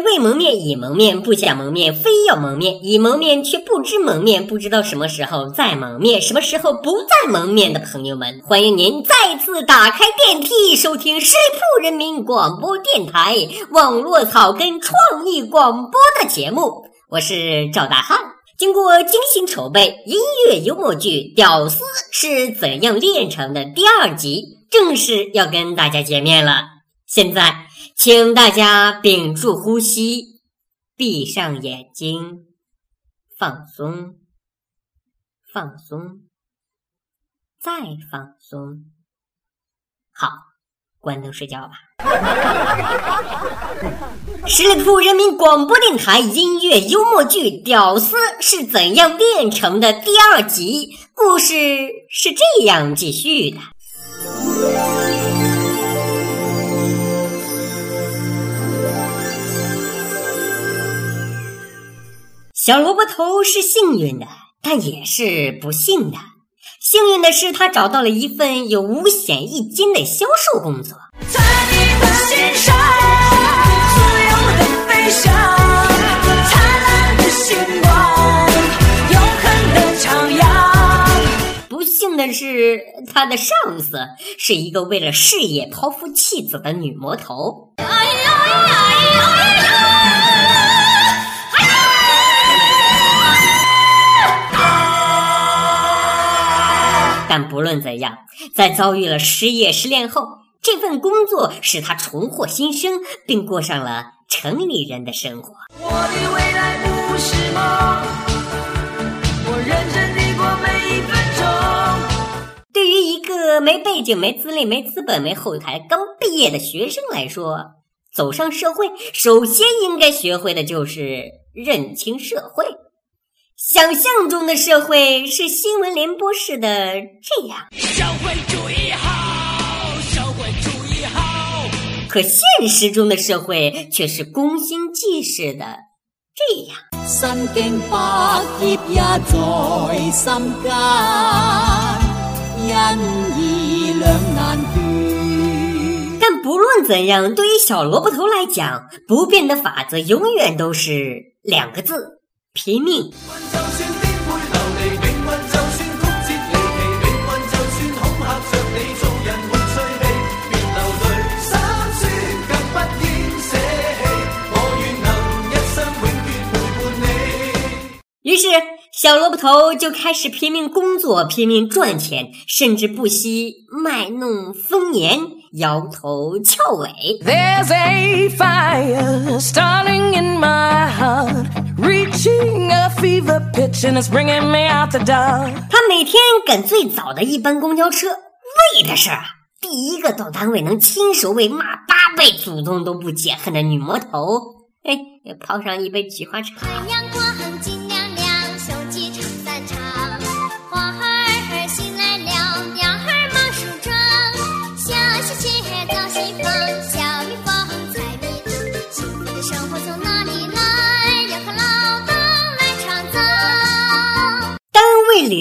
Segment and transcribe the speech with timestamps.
[0.00, 13.36] 未蒙面已蒙面，不想蒙面非要蒙面，已蒙面却不知蒙面，不知道什么时候再蒙面，什么时候不再蒙面的朋友们，欢迎您再次打开电梯，收听十里铺人民广播电台
[13.70, 14.94] 网络草根创
[15.26, 16.84] 意广播的节目。
[17.08, 18.18] 我是赵大汉。
[18.58, 21.82] 经过精心筹备，音乐幽默剧《屌丝
[22.12, 26.64] 是怎样炼成的》第二集正式要跟大家见面了。
[27.06, 27.71] 现在。
[27.94, 30.40] 请大家屏住呼吸，
[30.96, 32.46] 闭上眼睛，
[33.38, 34.16] 放松，
[35.52, 36.22] 放松，
[37.60, 37.72] 再
[38.10, 38.86] 放松。
[40.12, 40.28] 好，
[40.98, 41.74] 关灯睡觉吧。
[44.46, 51.54] 十里铺人民广播电台音乐幽默剧《屌丝是怎样炼成的》第二集，故事
[52.10, 53.58] 是这样继续的。
[62.64, 64.26] 小萝卜头是幸运的，
[64.62, 66.16] 但也是不幸的。
[66.80, 70.96] 幸运的是，他找到了一份有五险一金的销售工作。
[71.28, 71.40] 在
[71.72, 72.72] 你的心上，
[73.96, 75.32] 自由的飞翔，
[76.46, 77.90] 灿烂的星光，
[79.10, 79.42] 永恒
[79.74, 80.06] 的徜
[80.38, 80.46] 徉。
[81.68, 82.80] 不幸的是，
[83.12, 83.98] 他的上司
[84.38, 87.72] 是一个为了事业抛夫弃子的女魔头。
[87.78, 90.31] 哎呀呀呀呀！
[97.34, 98.18] 但不论怎样，
[98.54, 105.54] 在遭遇了失业失恋后，这份工作使他重获新生，并过上了城里人的生活。
[105.80, 107.62] 我的未来不是梦，
[109.46, 111.42] 我认真地过每一分钟。
[112.70, 117.76] 对于一个没背景、没资历、没资本、没后台、刚毕业的学生来说，
[118.12, 122.66] 走上社会，首先应该学会的就是认清社会。
[123.64, 131.68] 想象中的社会是新闻联播式的这样，社会主义好，社会主义好。
[132.08, 135.78] 可现实中的社会却是宫心计式的
[136.34, 136.76] 这样。
[137.06, 139.30] 身经百劫也在
[140.10, 140.34] 心
[140.64, 140.74] 间，
[142.66, 142.66] 因
[143.38, 146.18] 义两难断。
[146.20, 152.21] 但不论怎样，对于小萝卜头来讲，不变的法则永远都是两个字。
[152.54, 153.10] 拼命。
[168.22, 168.46] 于是，
[168.92, 175.18] 小萝卜头就开始拼命工作，拼命赚钱，甚至不惜卖弄风言，
[175.54, 176.88] 摇头翘尾。
[177.24, 181.46] There's a fire starting in my heart,
[181.78, 185.52] reaching a fever pitch, and it's bringing me out the dark.
[185.70, 189.10] 他每天赶最早的一班公交车，为的是
[189.60, 194.40] 第一个到单位能亲手为骂八辈祖宗都不解恨的女魔头。
[194.84, 194.98] 哎，
[195.40, 196.54] 泡上一杯菊花茶。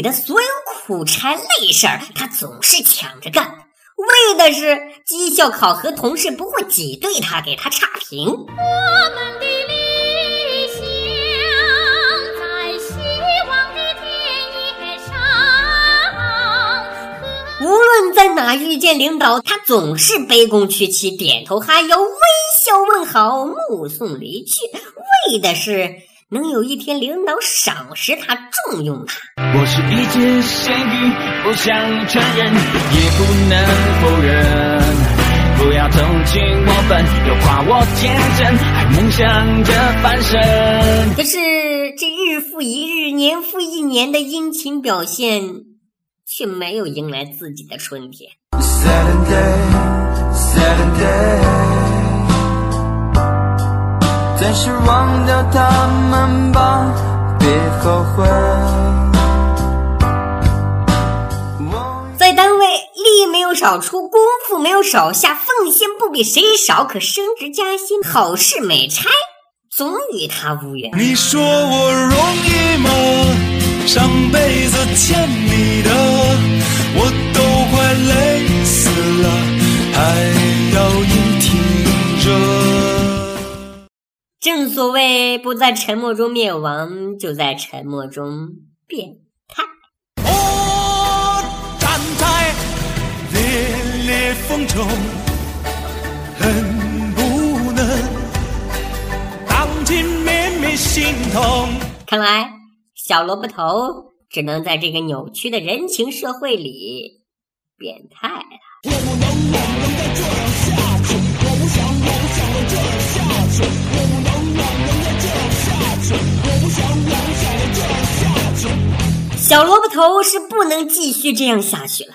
[0.01, 3.45] 里的所有苦差累事儿，他总是抢着干，
[3.97, 8.25] 为的是绩效考核，同事不会挤兑他，给他差评。
[8.27, 10.81] 我们的理想
[12.39, 12.95] 在希
[13.47, 14.03] 望的田
[14.81, 15.13] 野上。
[17.61, 22.09] 无论在哪遇见领导，他总是卑躬屈膝，点头哈腰，微
[22.65, 24.61] 笑问好，目送离去，
[25.29, 25.93] 为的是。
[26.33, 29.15] 能有一天领导赏识他、重用他。
[29.53, 31.11] 我是一只咸鱼，
[31.43, 31.75] 不想
[32.07, 33.53] 承认，也不能
[33.99, 34.31] 否认。
[35.57, 40.39] 不要同情我笨，又夸我天真，还梦想着翻身。
[41.17, 41.35] 可是
[41.97, 45.43] 这日复一日、年复一年的殷勤表现，
[46.25, 48.31] 却没有迎来自己的春天。
[54.51, 56.85] 暂时忘掉他们吧，
[57.39, 57.47] 别
[57.79, 58.27] 后悔。
[62.17, 69.05] 在单位，力没有少出，功夫没有少下，奉献不比谁少，可升职加薪、好事没差，
[69.73, 70.91] 总与他无缘。
[70.97, 72.89] 你说我容易吗？
[73.87, 74.03] 上
[74.33, 75.89] 辈子欠你的，
[76.95, 78.89] 我都快累死
[79.23, 79.29] 了，
[79.93, 79.97] 还
[80.75, 81.47] 要硬挺
[82.19, 82.50] 着。
[84.41, 88.49] 正所谓不在沉默中灭亡，就在沉默中
[88.87, 89.63] 变态。
[90.15, 91.43] 我
[91.79, 92.51] 站在
[93.31, 93.39] 烈
[94.07, 94.83] 烈风中，
[96.39, 96.51] 恨
[97.13, 97.87] 不能
[99.47, 101.69] 荡尽绵绵心痛。
[102.07, 102.51] 看来
[102.95, 107.21] 小萝卜头只能在这个扭曲的人情社会里
[107.77, 109.70] 变态了。
[119.51, 122.13] 小萝卜头是不能继续这样下去了，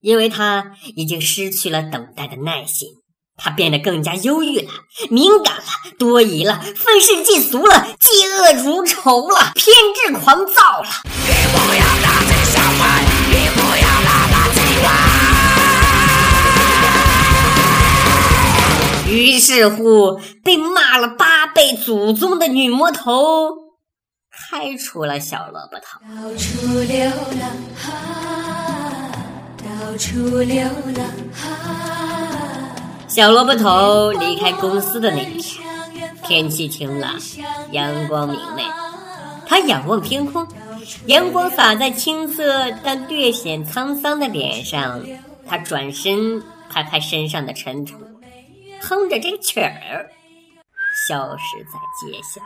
[0.00, 2.88] 因为他已经失去了等待的耐心，
[3.36, 4.70] 他变得更加忧郁了、
[5.10, 5.64] 敏感了、
[5.98, 10.88] 多疑了、愤世嫉俗了、嫉恶如仇了、偏执狂躁了。
[19.10, 23.67] 于是乎，被骂了八辈祖宗的女魔头。
[24.50, 26.00] 开除了小萝卜头。
[26.00, 29.12] 到处流浪，哈，
[29.58, 30.64] 到处流
[30.96, 32.74] 浪，哈。
[33.06, 37.14] 小萝卜头离开公司的那一天，天气晴朗，
[37.72, 38.62] 阳光明媚。
[39.46, 40.48] 他仰望天空，
[41.06, 45.04] 阳光洒在青涩但略显沧桑的脸上。
[45.46, 47.96] 他转身拍拍身上的尘土，
[48.80, 50.08] 哼着这曲儿，
[51.06, 52.42] 消失在街巷。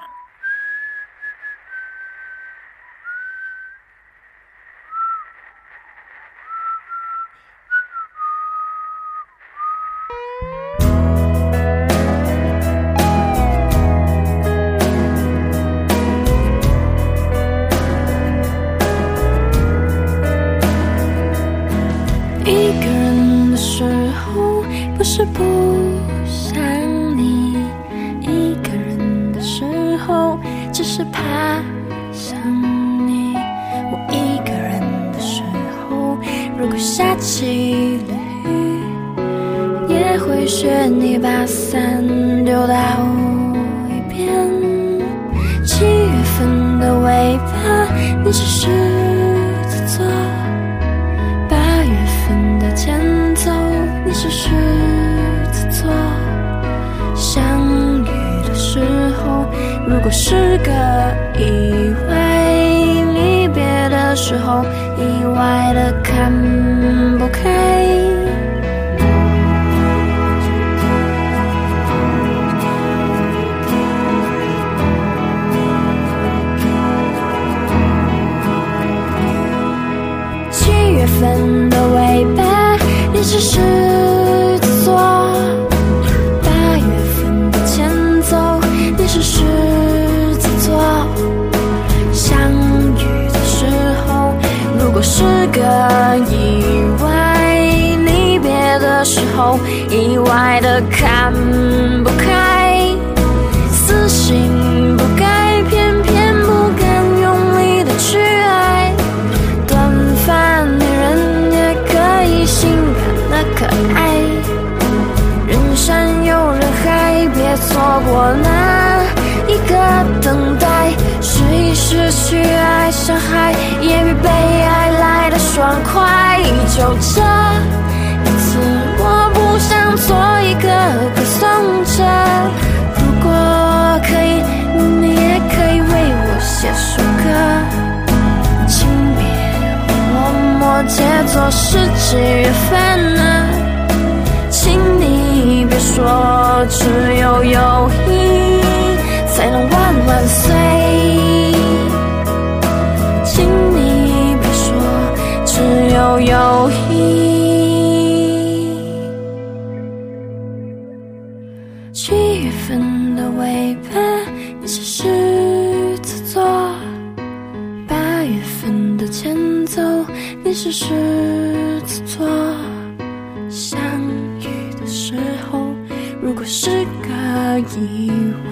[32.13, 32.39] 想
[33.07, 33.35] 你。
[33.91, 34.81] 我一个人
[35.13, 35.43] 的时
[35.89, 36.19] 候，
[36.59, 38.15] 如果下起了
[38.47, 38.49] 雨，
[39.89, 42.03] 也会学你把伞
[42.45, 42.75] 丢到
[43.89, 44.19] 一边。
[45.65, 47.53] 七月份的尾巴，
[48.25, 48.69] 你是狮
[49.69, 50.05] 子座；
[51.49, 51.95] 八月
[52.27, 53.01] 份的前
[53.35, 53.51] 奏，
[54.05, 54.51] 你是狮
[55.53, 55.93] 子座。
[57.15, 57.52] 想。
[59.87, 60.73] 如果是个
[61.39, 62.15] 意外，
[63.15, 64.65] 离别的时候
[64.97, 66.33] 意外的看
[67.19, 67.93] 不开。
[95.63, 97.55] 的意外，
[98.05, 98.51] 离别
[98.81, 101.33] 的时候意外的看
[126.75, 128.59] 就这一次，
[128.99, 130.09] 我不想做
[130.41, 130.67] 一个
[131.15, 131.41] 歌颂
[131.85, 131.97] 者。
[132.97, 133.27] 如果
[134.03, 134.41] 可以，
[135.01, 136.91] 你也可以为我写首
[137.23, 137.25] 歌。
[138.67, 138.89] 请
[139.19, 139.21] 别
[140.15, 140.17] 默
[140.59, 141.61] 默节奏是
[141.99, 142.71] 几月份
[143.17, 143.21] 呢？
[144.51, 146.81] 请你别说只
[147.17, 147.61] 有友
[169.75, 169.81] 走，
[170.45, 170.85] 你是狮
[171.87, 172.29] 子座。
[173.49, 173.81] 相
[174.39, 175.15] 遇的时
[175.51, 175.75] 候，
[176.21, 176.69] 如果是
[177.01, 178.11] 个意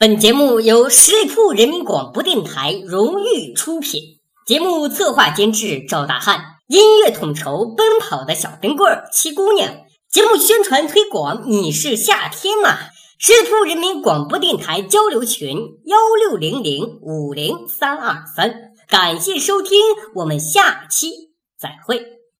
[0.00, 4.00] 本节目由十里铺人民广播电台荣誉出品，
[4.46, 6.42] 节目策划监制赵大汉。
[6.68, 9.70] 音乐统筹奔跑的小冰棍儿七姑娘，
[10.08, 12.78] 节目宣传推广你是夏天吗？
[13.18, 19.78] 石图人民广播电台交流群幺六零零五零三二三，感谢收听，
[20.14, 21.10] 我们下期
[21.58, 22.19] 再会。